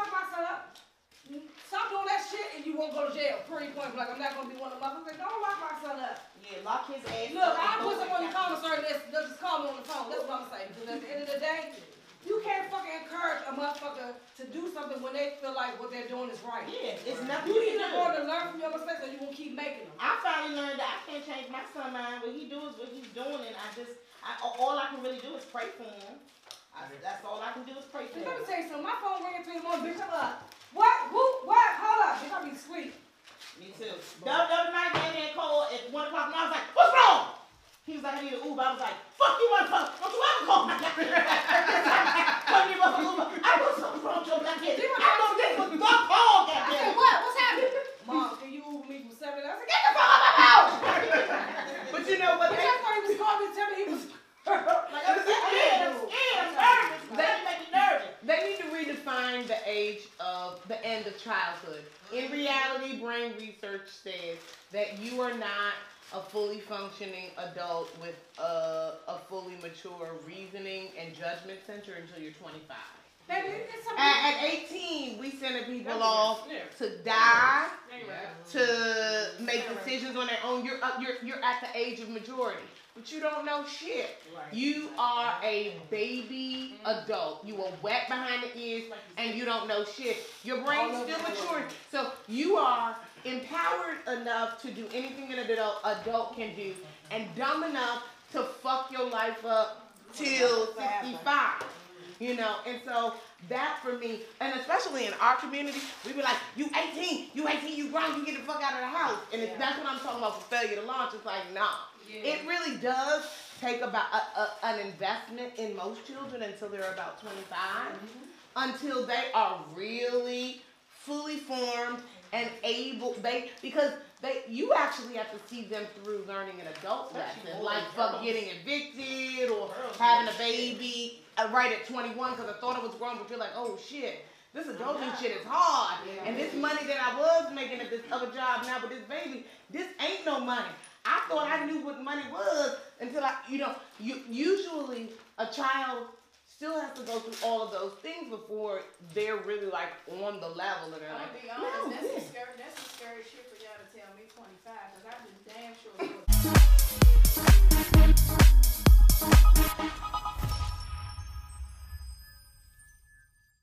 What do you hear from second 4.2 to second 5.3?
gonna be one of them motherfuckers.